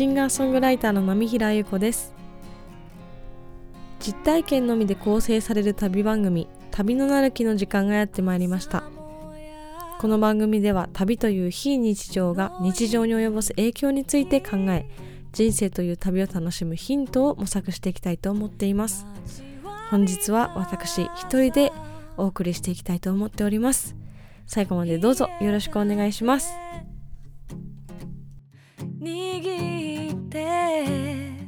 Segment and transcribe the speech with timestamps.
[0.00, 2.14] シンガーソングライターの波平優子です。
[3.98, 8.82] 実体験のみで構成される旅番組旅のなる木の時間がやってまいりました。
[10.00, 14.86] この番組では旅という非日常が日常に及ぼす影響について考え
[15.32, 19.04] 人生という旅を楽しむヒントを模索していきたいと思っています。
[19.90, 21.72] 本日は私一人で
[22.16, 23.94] お送りしていきたいと思っております。
[24.46, 26.54] 最後までどうぞよろしくお願いします。
[30.30, 31.40] って。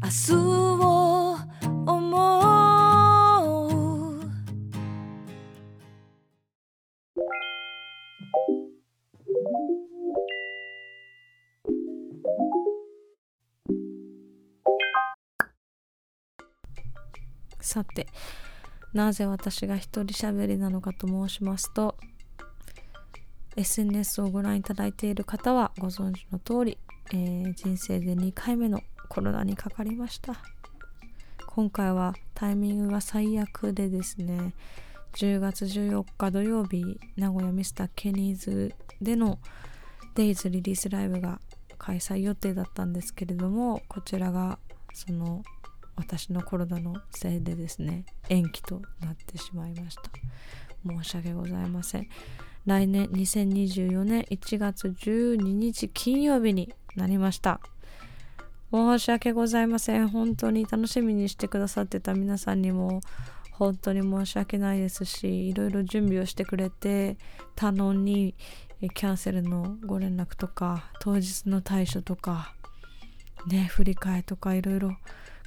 [0.00, 1.36] 明日を
[1.86, 2.48] 思う。
[17.60, 18.06] さて
[18.94, 21.96] なぜ私が一人喋りなのかと申しますと
[23.58, 26.78] SNS をご覧いただいている方はご存知の通り、
[27.12, 30.36] えー人生で2回目のコロナにかかりました。
[31.46, 34.54] 今回はタイミングが最悪でですね
[35.14, 39.40] 10月14日土曜日名古屋ミスターケニーズでの
[40.14, 41.40] デイズリリースライブが
[41.78, 44.60] 開催予定だったんですけれどもこちらが
[44.94, 45.42] その
[45.96, 50.02] 私のコロナのせいでですね延期となってしまいました。
[50.86, 52.08] 申し訳ございません。
[52.68, 57.60] 来年2024年1月12日金曜日になりました。
[58.70, 60.08] 申し訳ございません。
[60.08, 63.00] 本当に楽しみにしてくださってた皆さんにも
[63.52, 67.16] 本当に申し訳ないですしいろいろ準備をしてくれて
[67.56, 68.34] 他のに
[68.94, 72.52] キャンセルのご連絡とか当日の対処とか
[73.46, 74.90] ね振り替えとかいろいろ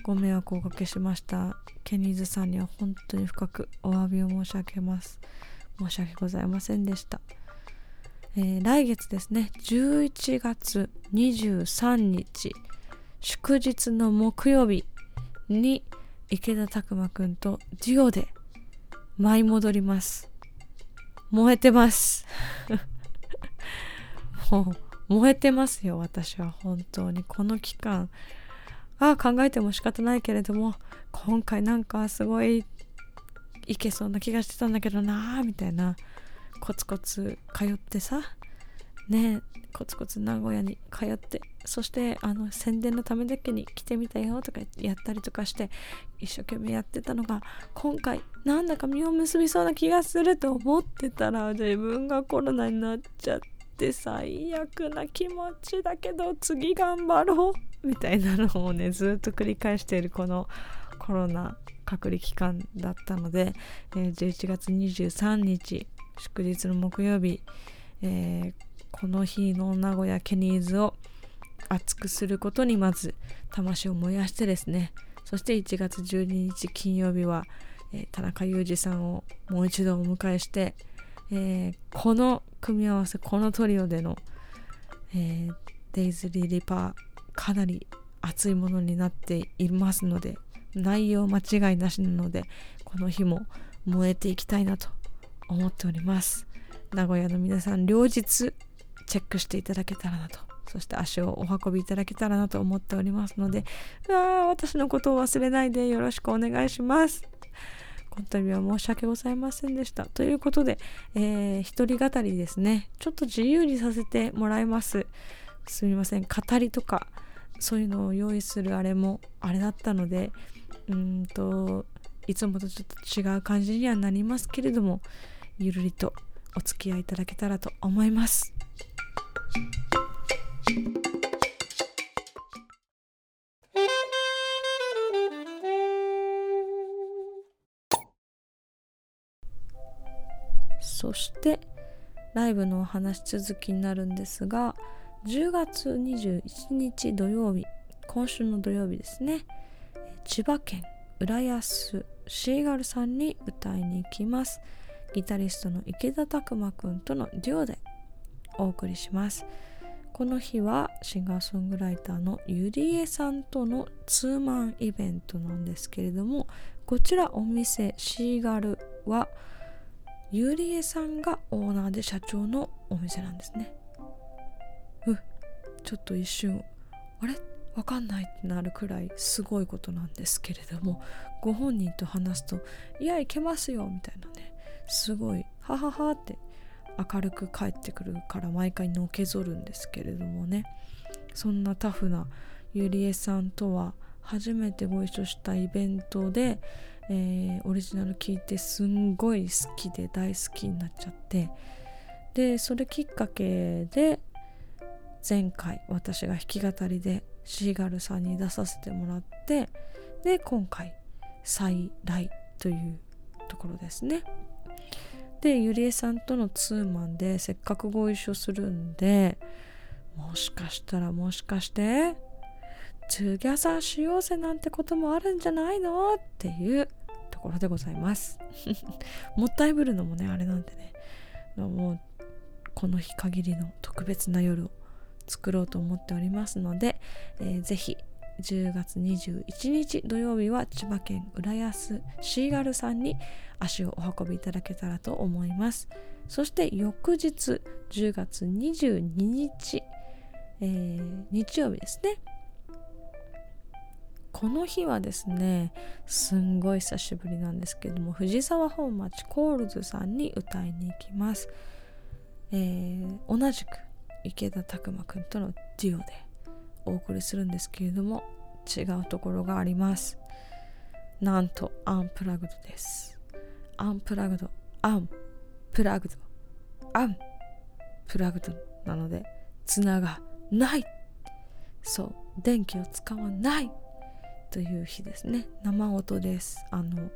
[0.02, 1.56] ご迷惑をおかけしました。
[1.84, 5.20] ケニーズさんには本当に深くお詫びを申し上げます。
[5.80, 7.22] 申し訳ございませんでした、
[8.36, 9.52] えー来月ですね。
[9.64, 12.54] 11月23日
[13.20, 14.86] 祝日の木曜日
[15.50, 15.84] に
[16.30, 18.28] 池田拓磨くんとデュオで
[19.18, 20.30] 舞い戻ります。
[21.30, 22.26] 燃えてます。
[24.50, 24.74] も
[25.10, 27.24] う燃えてますよ私は本当に。
[27.24, 28.10] この期間。
[28.98, 30.76] ああ考えても仕方ないけれども
[31.12, 32.64] 今回なんかすごい
[33.68, 35.96] いけそうな気がしてたんだけどなあみたいな。
[36.60, 38.22] コツコツ通ってさ。
[39.10, 39.42] ね
[39.74, 41.42] コツコツ名古屋に通って。
[41.66, 45.70] そしてあの宣伝のためだけに来てみたよとかやったりとかして
[46.20, 47.42] 一生懸命やってたのが
[47.74, 53.40] 今回なんだか実を結びそうな気がすると思ってたら自分がコロナになっちゃっ
[53.78, 60.48] て最悪な気持ちだけど次頑張ろうみたいなのをねずっと繰り返しているこの
[61.02, 63.54] コロナ隔離期間だったので、
[63.96, 65.88] えー11月23日
[66.20, 67.42] 祝日の木曜日、
[68.04, 70.94] えーこの日の名古屋ケニーズを
[71.70, 73.16] 熱くすることにまず
[73.50, 74.92] 魂を燃やしてですね
[75.24, 77.46] そして1月12日金曜日は、
[77.94, 80.76] えー田中裕二さんをもう一度お迎えして、
[81.32, 84.18] えーこの組み合わせこのトリオでの、
[85.16, 85.54] えー
[85.94, 86.94] デイズリーリパー
[87.34, 87.88] かなり
[88.22, 90.38] 熱いものになっていますので
[90.76, 92.44] 内容間違いなしなので
[92.84, 93.46] この日も
[93.86, 94.88] 燃えていきたいなと
[95.48, 96.48] 思っております。
[96.94, 100.40] 名古屋の皆さん両日チェックしていただけたらなと。
[100.72, 103.66] そして足をお運びいただけたらなと思っておりますので
[104.08, 107.24] うわー私のことを忘れないでよろしくお願いします。
[108.10, 110.06] この度は申し訳ございませんでした。
[110.06, 110.78] ということで、
[111.16, 112.90] えー一人語りですね。
[113.00, 115.06] ちょっと自由にさせてもらいます。
[115.68, 116.24] すみません。
[116.24, 117.08] 語りとか
[117.60, 120.32] そういうのを用意するあれもあれだったので
[120.90, 121.86] うんと
[122.28, 125.02] いつもとちょっと違う感じにはなりますけれども
[125.60, 126.14] ゆるりと
[126.56, 128.54] お付き合いいただけたらと思います。
[140.82, 141.60] そして
[142.36, 144.76] ライブのお話続きになるんですが
[145.26, 147.66] 10月21日土曜日
[148.08, 149.46] 今週の土曜日ですね。
[150.32, 150.82] 千葉県
[151.20, 154.62] 浦安シーガルさんに歌いに行きます。
[155.14, 157.78] ギタリストの池田拓磨くんとのデュオで
[158.58, 159.46] お送りします。
[160.14, 166.48] この日はシンガーソングライターのゆりえさんとのツーマンイベントなんですけれども
[166.86, 169.28] こちらお店シーガルは
[170.32, 173.74] ゆりえさんがオーナーで社長のお店なんですね。
[175.08, 175.18] う
[175.84, 176.64] ちょっと一瞬
[177.20, 177.51] あれ？
[177.76, 181.02] わかんないってなるくらいすごいことなんですけれども
[181.42, 182.60] ご本人と話すと
[183.00, 184.52] 「いやいけますよ」みたいなね。
[184.88, 186.38] すごい「ははは」って
[187.14, 190.66] 明るく帰ってくるから毎回のけぞるんですけれどもね。
[191.34, 192.28] そんなタフな
[192.74, 196.60] ゆりえさんとは初めてご一緒したイベントで、
[197.10, 201.50] えー、オリジナル聴いてすんごい好きで大好きになっちゃって。
[202.34, 204.20] でそれきっかけで
[205.28, 209.70] 前回私が弾き語りでシーガルさんに出させてもらって
[210.24, 210.94] で今回
[211.44, 212.30] 再来
[212.60, 213.00] という
[213.48, 214.24] ところですね。
[215.42, 219.40] でゆりえさんとのツーマンでせっかくご一緒するんで
[220.16, 222.14] もしかしたらもしかして
[223.10, 226.88] together しようぜなんてこともあるんじゃないのっていう
[227.32, 228.40] ところでございます
[229.36, 230.94] もったいぶるのもねあれなんでね
[231.58, 232.00] もう
[232.76, 234.72] この日限りの特別な夜を
[235.28, 236.91] 作ろうと思っておりますので、
[237.42, 237.98] えー、ぜひ
[238.42, 243.18] 10月21日土曜日は千葉県浦安シーガルさんに
[243.60, 245.88] 足をお運びいただけたらと思います。
[246.28, 249.84] そして翌日10月22日、
[250.62, 252.20] えー、日曜日ですね。
[254.32, 255.72] この日はですね
[256.08, 261.50] すんごい久しぶりなんですけども藤沢本町コールズさんに歌いに行きます、
[262.52, 263.78] えー、同じく
[264.24, 266.06] 池田拓磨くんとのデュオで
[266.86, 268.24] お送りするんですけれども
[268.66, 270.18] 違うところがあります。
[271.20, 273.20] なんとアンプラグドです。
[273.78, 274.50] アンプラグド
[274.82, 275.10] アン
[275.72, 276.16] プラグド
[276.94, 277.18] アン
[278.08, 278.54] プラグド
[278.86, 279.24] なので
[279.66, 280.20] 綱が
[280.52, 280.86] ない。
[281.84, 282.04] そ
[282.38, 283.72] う電気を使わない。
[284.52, 285.48] という日ですね。
[285.64, 286.66] 生音です。
[286.72, 287.10] あの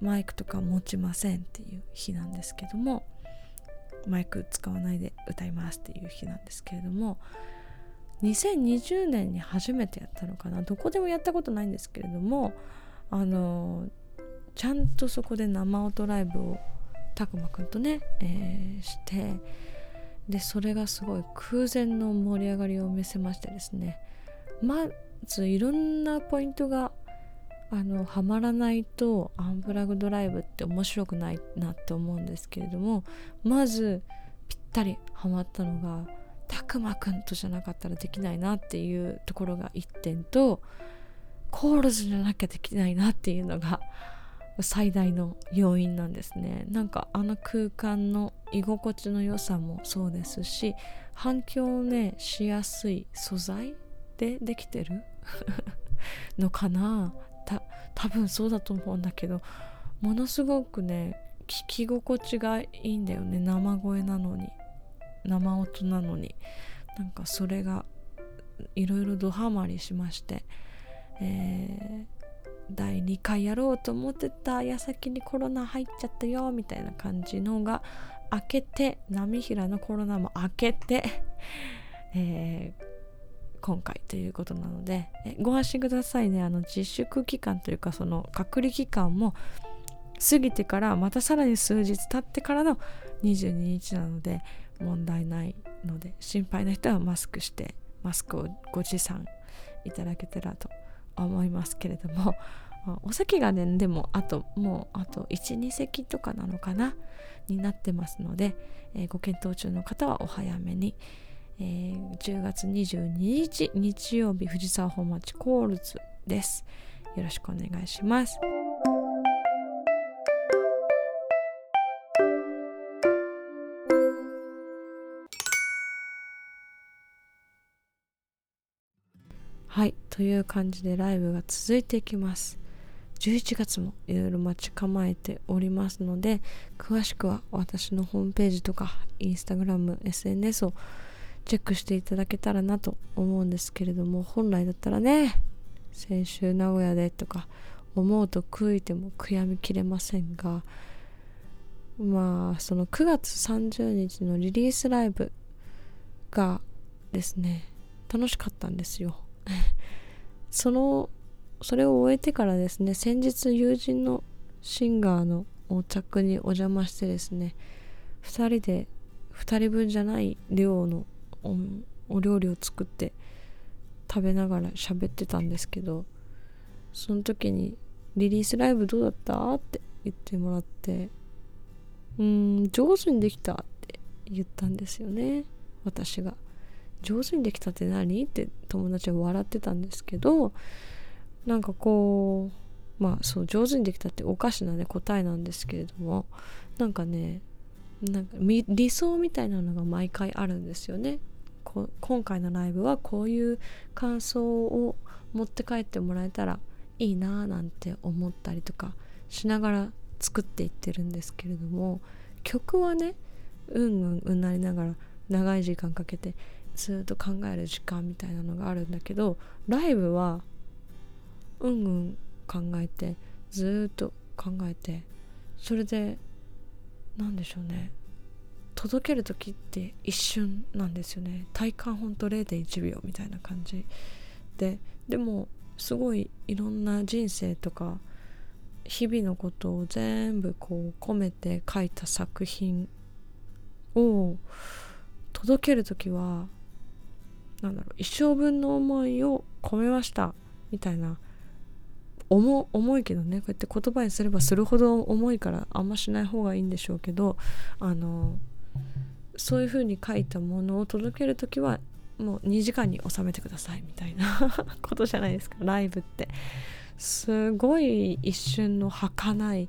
[0.00, 3.06] マイクとか持ちませんっていう日なんですけども
[4.06, 7.18] マイク使わないで歌いますっていう日なんですけれども
[8.22, 10.62] 2020年に初めてやったのかな。
[10.62, 12.54] どこでもやったことないんですけれども
[13.10, 13.86] あの
[14.54, 16.58] ちゃんとそこで生音ライブを
[17.14, 19.34] たくまくんとね、えー、して
[20.28, 23.98] でそれがすごい空前の盛り上がりを見せましてですね。
[24.62, 24.86] ま
[25.26, 26.92] ずいろんなポイントが
[27.70, 33.02] あのはまらないとアンプラグドライブって面白くないなって思うんですけれども
[33.42, 34.02] まず
[34.48, 36.06] ぴったりはまったのが
[36.48, 40.60] たくまくんとじゃなかったらできないなっていうところが1点と
[41.50, 43.80] コールズじゃなきゃできないなっていうのが
[44.60, 46.66] 最大の要因なんですね。
[46.70, 50.74] なんかあの空間の居心地の良さもそうですし
[51.14, 53.74] 反響をねしやすい素材
[54.16, 55.02] でできてる
[56.38, 57.14] のかな。
[57.44, 57.62] た
[57.94, 59.40] 多分そうだと思うんだけど
[60.00, 61.16] ものすごくね
[61.46, 63.38] 聞き心地がいいんだよね。
[63.38, 64.48] 生声なのに。
[65.26, 66.34] 生音なのに
[66.98, 67.84] なんかそれが
[68.74, 70.44] いろいろドハマりしまして、
[71.20, 72.06] えー、
[72.70, 77.82] 第2回やろうと思ってた矢先にコロナ入っちゃったよみたいな感じのが
[78.32, 81.04] 明けて波平のコロナも明けて、
[82.14, 82.84] えー、
[83.60, 85.08] 今回ということなので
[85.40, 86.42] ご安心くださいね。
[86.42, 89.34] あの自粛期間というかその隔離期間も
[90.18, 92.78] 過ぎてからまたさらに数日経ってからの
[93.22, 94.42] 22日なので
[94.80, 95.54] 問題ない
[95.84, 99.24] ので心配な人はマスクしてマスクをご持参
[99.84, 100.68] いただけたらと
[101.16, 102.34] 思いますけれども
[103.02, 106.94] お席がねでもあともうあと12席とかなのかな
[107.48, 108.56] になってますので、
[108.94, 110.94] えー、ご検討中の方はお早めに、
[111.58, 116.64] えー、10月22日日曜日藤沢本町コールズです
[117.16, 118.38] よろしくお願いします。
[129.76, 132.58] はいという感じでライブが続いていきます。
[133.18, 136.40] 11月もいろいろ待ち構えておりますので
[136.78, 140.72] 詳しくは私のホームページとかインスタグラム SNS を
[141.44, 145.42] チェックしていただけたらなと思うんですけれども本来だったらね
[145.92, 147.46] 先週名古屋でとか
[147.94, 150.62] 思うと悔いても悔やみきれませんが
[151.98, 155.30] まあその9月30日のリリースライブ
[156.30, 156.62] が
[157.12, 157.66] ですね
[158.10, 159.18] 楽しかったんですよ。
[160.50, 161.10] その
[161.62, 164.22] それを終えてからですね先日友人の
[164.60, 167.54] シンガーのお宅にお邪魔してですね
[168.22, 168.88] 2人で
[169.32, 171.06] 2人分じゃない量の
[172.08, 173.12] お料理を作って
[174.10, 176.04] 食べながら喋ってたんですけど
[176.92, 177.76] その時に
[178.16, 181.10] 「リリースライブどうだった?」って言ってもらって
[182.18, 185.44] 「うーん上手にできた」って言ったんですよね
[185.84, 186.36] 私が。
[187.02, 188.24] 上手にできたって何？
[188.24, 190.52] って友達は笑ってたんですけど
[191.46, 192.50] なんかこ
[193.00, 196.26] うまあそう上手にできたっておかしなね答えなんですけれども
[196.78, 197.42] なんかね
[198.02, 201.18] なんか理想みたいなのが毎回あるんですよね。
[202.00, 203.58] 今回のライブはこういう
[203.94, 204.96] 感想を
[205.34, 206.58] 持って帰ってもらえたら
[206.98, 208.94] いいなーなんて思ったりとか
[209.28, 212.00] しながら作っていってるんですけれども
[212.44, 213.14] 曲はね
[213.68, 214.94] うんうんうなりながら
[215.28, 216.34] 長い時間かけて
[216.76, 220.42] ずっと考える時間みたいなのがあるんだけどライブは
[221.60, 223.16] うんうん考えて
[223.50, 225.02] ずっと考えて
[225.56, 226.18] それで
[227.16, 227.90] 何でしょうね。
[228.74, 231.46] 届ける時って一瞬なんですよね。
[231.54, 233.86] 体感ほんと0.1秒みたいな感じ
[234.58, 234.78] で。
[235.08, 237.98] でもすごいいろんな人生とか
[238.84, 242.88] 日々のことを全部こう込めて書いた作品
[243.94, 244.36] を
[245.32, 246.48] 届ける時は
[247.62, 250.34] なんだろう一生分の思いを込めました
[250.70, 251.18] みたいな
[252.28, 257.36] 重重いけどねこうやって言葉にすればするほど重いからあんましない方がいいんでしょうけど
[257.78, 258.38] あの
[259.36, 261.78] そういう風に書いたものを届ける時は
[262.18, 264.50] もう2時間に収めてくださいみたいな
[264.82, 266.28] ことじゃないですかライブって。
[266.98, 269.68] すごい一瞬の儚い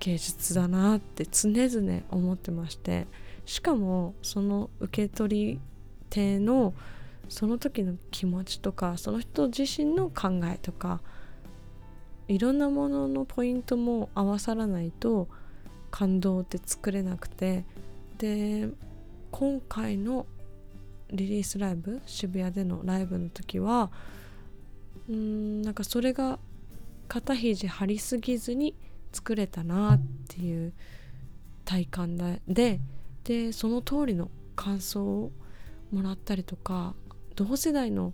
[0.00, 3.06] 芸術だなって常々思ってまして
[3.46, 5.60] しかもその受け取り
[6.14, 6.74] 手の
[7.28, 11.00] その時の気持ちとかその人自身の考えとか
[12.28, 15.28] いろんなもののポイントも合わさらないと
[15.90, 17.64] 感動って作れなくて
[18.18, 18.68] で
[19.32, 20.26] 今回の
[21.10, 23.90] リリースライブ渋谷でのライブの時は
[25.08, 26.38] うんなんかそれが
[27.08, 28.74] 肩肘張りすぎずに
[29.12, 30.72] 作れたなっていう
[31.64, 32.16] 体感
[32.46, 32.80] で
[33.24, 35.32] でその通りの感想を
[35.94, 36.94] もらったりとか
[37.36, 38.12] 同世代の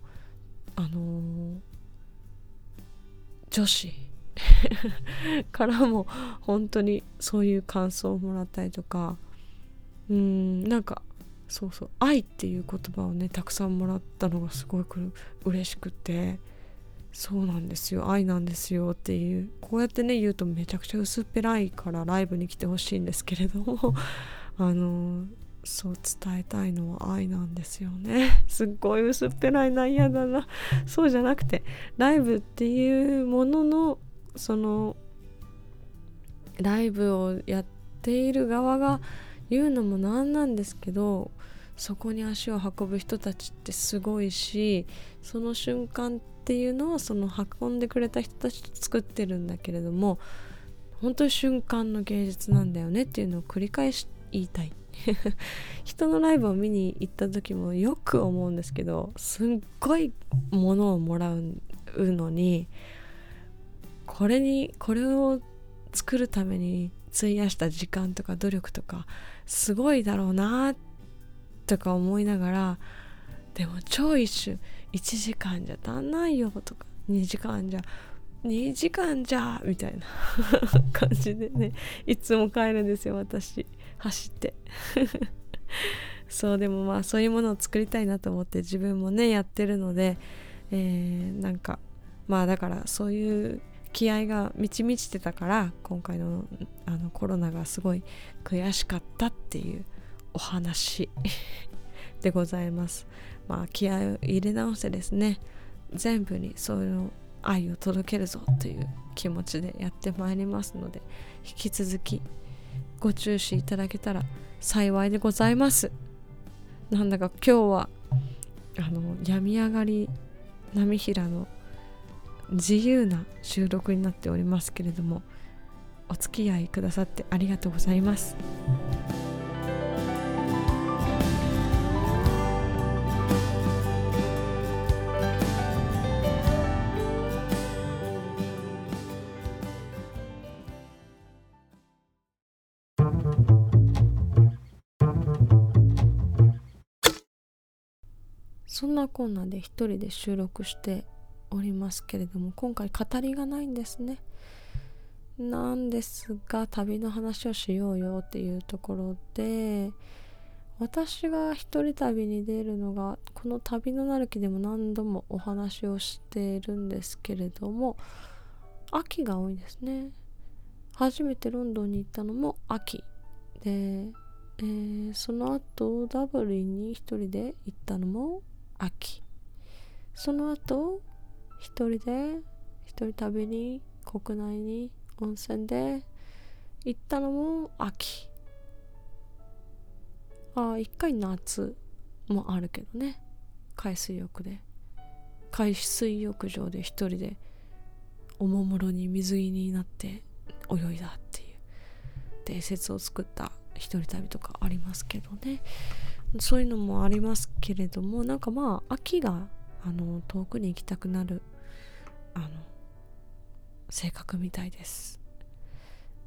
[0.76, 1.58] あのー、
[3.50, 3.92] 女子
[5.52, 6.06] からも
[6.40, 9.18] 本当にそういう感想をもらったりとか
[10.08, 11.02] うんなんか
[11.48, 15.12] そうそう愛っていう言葉をねたくさんもらったのがすごく
[15.44, 16.38] 嬉しくて
[17.12, 23.94] そうなんですよ愛なんですよっていうこうやってね言うとめちゃくちゃ薄っぺらいからライブに来てほしいんですけれども
[24.58, 25.26] あの
[25.64, 28.44] そう伝えたいのは愛なんですよね。
[28.48, 30.46] すっごい薄っぺらいな嫌だな。
[30.86, 31.64] そうじゃなくて
[31.96, 33.98] ライブっていうものの
[34.36, 34.96] その
[36.60, 37.64] ライブをやっ
[38.02, 39.00] ている側が
[39.50, 41.30] 言うのもなんなんですけど
[41.76, 44.86] そこに足を運ぶ人たちってすごいし
[45.22, 47.28] その瞬間っていうのはその
[47.60, 50.18] 運んでくれた人たちと作ってるんだけれども
[51.00, 54.72] 本当に瞬間の芸術なんだよねっていうのを繰り返し言いたい。
[55.84, 60.12] 人のライブを見に行った時もよく思うんですけどすっごい
[60.50, 61.60] ものをもらう
[61.96, 62.68] のに
[64.06, 65.40] これにこれを
[65.92, 69.06] 作るために費やした時間とか努力とか
[69.46, 70.74] すごいだろうな
[71.66, 72.78] とか思いながら
[73.54, 74.60] でも超一瞬
[74.92, 77.80] 1時間じゃ足んないよとか2時間じゃ
[78.44, 80.06] 2時間じゃみたいな
[80.92, 81.72] 感じでね
[82.06, 83.66] いつも帰るんですよ私。
[84.00, 84.54] 走って
[86.28, 90.16] そうでもまあそういうものを作りたいなと思って自分もねやってるので、
[90.70, 91.78] えー、なんか
[92.28, 93.60] まあだからそういう
[93.92, 96.44] 気合が満ち満ちてたから今回の
[96.86, 98.02] あのコロナがすごい
[98.44, 99.84] 悔しかったっていう
[100.32, 101.10] お話
[102.22, 103.06] でございます。
[103.48, 105.40] まあ気合を入れ直してですね
[105.92, 107.10] 全部にそういう
[107.42, 111.02] 愛を届けるぞという気持ちでやってまいりますので
[111.44, 112.22] 引き続き
[113.00, 114.22] ご注視いただけたら
[114.60, 115.90] 幸いでございます
[116.90, 117.88] なんだか今日は
[118.78, 120.08] あの病み上がり
[120.74, 121.48] 波平の
[122.50, 125.22] 自由な収録になっておりますけれども
[126.08, 128.36] お付き合いくださってありがとうございます。
[148.90, 151.04] んなこんなで一人で収録して
[151.50, 154.18] おりますけれども今回語りがないんですね。
[155.38, 159.90] なんですが旅の話をしようよっていうところで
[160.78, 167.96] 私が一人旅に出るのがこの旅のなる木でも何度もお話をしているんですけれども
[168.90, 170.10] 秋が多いですね。
[170.94, 173.02] 初めてロンドンに行ったのも秋
[173.62, 174.08] で、
[174.58, 178.42] えー、その後ダブリンに一人で行ったのも
[178.82, 179.22] 秋。
[180.14, 181.02] その後
[181.58, 182.40] 一人で
[182.84, 186.02] 一人旅に国内に温泉で
[186.84, 188.28] 行ったのも秋。
[190.54, 191.76] あ一回夏
[192.28, 193.20] もあるけどね。
[193.76, 194.62] 海水浴で。
[195.50, 197.36] 海水浴場で一人で
[198.38, 200.22] おもむろに水着になって
[200.70, 201.56] 泳いだっていう。
[202.46, 205.62] 伝説を作った一人旅とかありますけどね。
[206.38, 209.48] そういうのもありますけれどもなんかまあ秋が
[209.84, 211.42] あの遠くに行きたくなる
[212.34, 212.48] あの
[213.88, 215.18] 性格みたいです。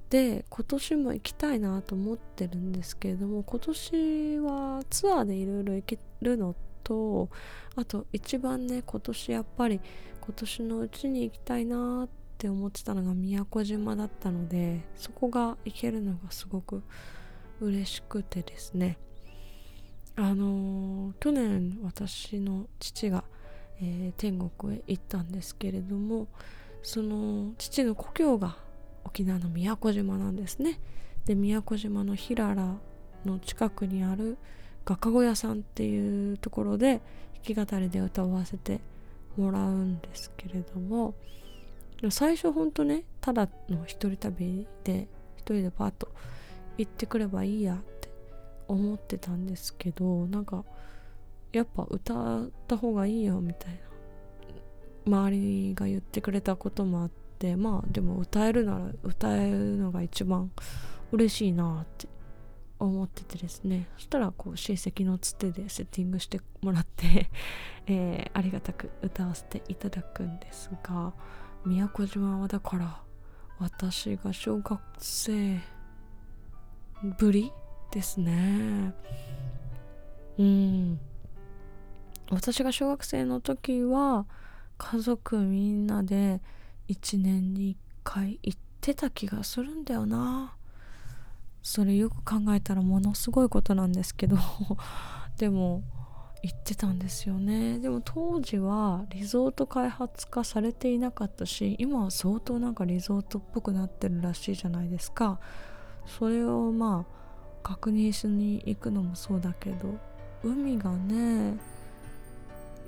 [0.09, 7.29] で今年も行きたいなと思ってるんですけれども今年はツアーでいろいろ行けるのと
[7.75, 9.81] あと一番ね今年やっぱり
[10.21, 16.83] 今年のうちに行きたいなって思ってたのが宮古島だったのでそこが行けるのがすごく
[17.59, 18.99] 嬉しくてですね。
[20.15, 23.23] あのー、去年私の父が、
[23.81, 26.27] えー、天国へ行ったんですけれども
[26.83, 28.57] その父の故郷が
[29.03, 30.79] 沖縄の宮古島なんですね。
[31.25, 32.79] で宮古島の平良
[33.25, 34.37] の近くにある
[34.85, 37.01] 画家小屋さんっていうところで
[37.45, 38.81] 弾き語りで歌わせて
[39.37, 41.13] もらうんですけれども
[42.09, 46.09] 最初ほんとねただの一人旅で一人でパッと
[46.77, 47.81] 行ってくればいいや
[48.67, 50.63] 思ってたんですけどなんか
[51.51, 53.79] やっぱ歌った方がいいよみたいな。
[55.05, 60.51] 周りが言ってくれたこともあってまあでも歌えるなら歌えるのが一番
[61.11, 62.07] 嬉しいなって
[62.79, 63.87] 思っててですね。
[63.95, 67.29] そしたらこう親戚のつてでセッティングしてもらって
[67.85, 71.13] えー、ありがたく歌わせていただくんですが
[71.65, 73.01] 宮古島はだから
[73.59, 75.59] 私が小学生
[77.17, 77.51] ぶり
[77.93, 78.93] ですね。
[80.39, 80.99] うん。
[82.31, 84.25] 私が小学生の時は
[84.77, 86.41] 家族みんなで
[86.89, 90.55] 1年に1回行ってた気がするんだよな。
[91.61, 94.37] それよく考えたらものすごいことなんですけど。
[95.37, 95.83] でも
[96.41, 97.79] 行ってたんですよね。
[97.79, 105.39] でも当時はリゾート開発化されていなかったし今は相当なんかリゾートっぽくなってるらしいじゃないですか。
[106.05, 107.22] それをまあ
[107.63, 109.97] 確認しに行くのもそうだけど
[110.43, 111.57] 海がね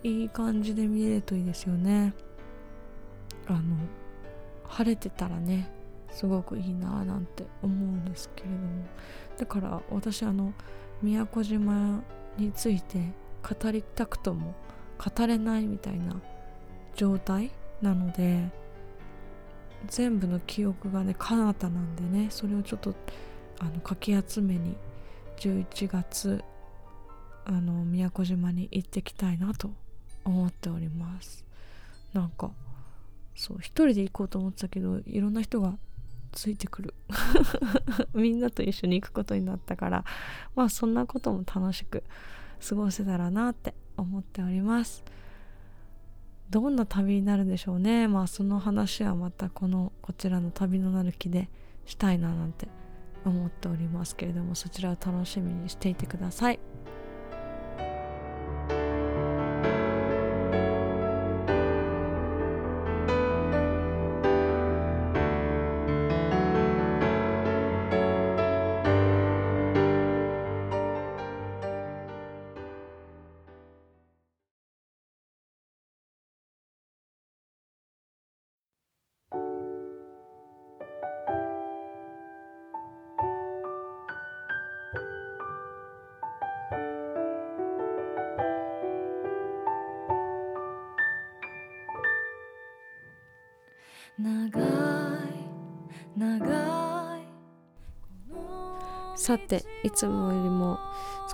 [0.03, 2.13] いい感じで見えるといいですよね。
[3.47, 3.61] あの
[4.67, 5.71] 晴れてたらね
[6.11, 8.59] すごくいいななんて思うんですけれども。
[9.37, 10.53] だから私あの
[11.01, 12.01] 宮古島
[12.37, 12.99] について
[13.41, 14.53] 語りたくとも
[14.97, 16.19] 語れないみたいな
[16.95, 18.49] 状態なので
[19.87, 22.93] 全部の記憶がね彼方なんでねそれをちょっと
[23.59, 24.75] あのかき集めに
[25.37, 26.43] 11月
[27.45, 29.71] あの宮古島に行ってきたいなと
[30.23, 31.45] 思っております。
[32.13, 32.51] なんか
[33.35, 35.77] そう一人で行こうと思ってたけどいろんな人が
[36.31, 36.93] ついてくる。
[38.13, 40.05] みんなと一緒に行くことになったから
[40.55, 42.03] まあそんなことも楽しく
[42.67, 45.03] 過ごせたらなって思っております。
[46.49, 48.07] どんな旅になるんでしょうね。
[48.07, 51.49] まあその話はまたこのこちらの旅のなる木で
[51.85, 52.67] したいななんて
[53.25, 56.59] 思っておりますけれどもそちらを楽しみにしていてください。
[99.25, 100.77] さていつもよりも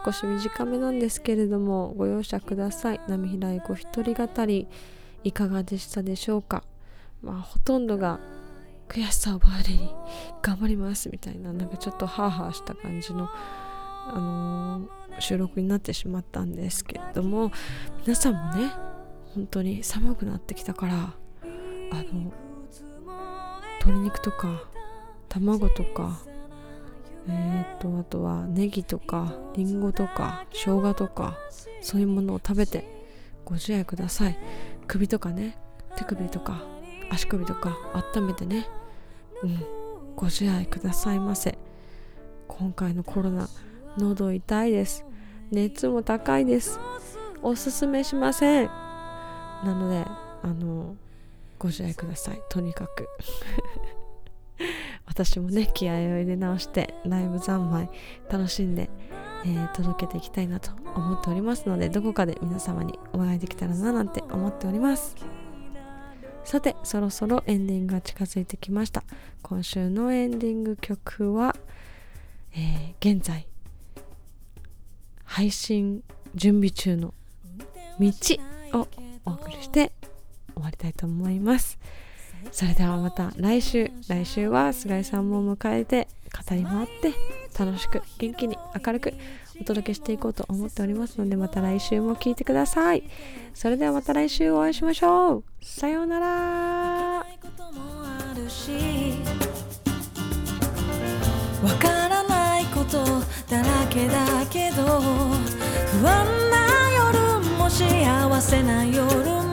[0.06, 3.02] 少し短めなんですけれどもご容赦ください。
[3.10, 4.70] 波平子一人語り
[5.26, 6.64] いかがでしたでしょうか？
[7.22, 8.22] まあほとんどが
[8.88, 9.94] 悔しさをバーレに
[10.42, 13.28] 頑張りますみたいななんかちょっとハーハーした感じの
[14.08, 17.52] あのー、収録になってしまったんですけれども
[18.06, 18.72] 皆さんもね
[19.36, 21.16] 本当に寒くなってきたからあ
[22.14, 22.32] の
[23.82, 24.64] 鶏肉とか
[25.28, 26.22] 卵とか
[27.28, 31.38] えー、とあとはネギとかりんごとか生姜とか
[31.82, 33.06] そういうものを食べて
[33.46, 34.38] ご自愛ください。
[34.88, 35.58] 首とかね
[35.96, 36.64] 手首とか
[37.10, 37.78] 足首とか
[38.16, 38.68] 温めてね
[39.44, 39.66] うん
[40.16, 41.58] ご自愛くださいませ。
[42.48, 43.48] 今回のコロナ
[43.98, 45.06] 喉痛いです。
[45.52, 46.80] 熱も高いです。
[47.42, 48.66] おすすめしません。
[48.66, 50.06] なので
[50.44, 50.96] あの
[51.60, 52.42] ご自愛ください。
[52.50, 53.08] とにかく。
[55.12, 57.90] 私もね気合を入れ直してライブ三昧
[58.30, 58.90] 楽しんで、
[59.46, 65.18] えー、届けていきたいなと思っておりますのでどこかで皆様にお会いできたらななんて思っております。
[66.46, 69.04] さてそろそろエンディングが近づいてきました。
[69.42, 71.58] 今週のエンディング曲は、
[72.54, 73.48] えー、現在
[75.26, 76.04] 配信
[76.36, 77.14] 準備中の
[78.00, 78.12] 「道」
[78.80, 78.88] を
[79.26, 79.92] お送りして
[80.54, 81.78] 終わりたいと思います。
[82.52, 86.08] それではまた来週来週は菅井さんも迎えて
[86.50, 87.14] 語り回って
[87.58, 89.14] 楽しく元気に明るく
[89.60, 93.04] お届けしていこうと思っておりますのでまた来週も聞いてください。
[93.54, 95.44] それではまた来週お会いしましょう。
[95.62, 96.28] さようなら。
[101.62, 103.04] わからないこと
[103.48, 106.58] だらけだけど不安な
[106.96, 109.51] 夜も幸せな夜も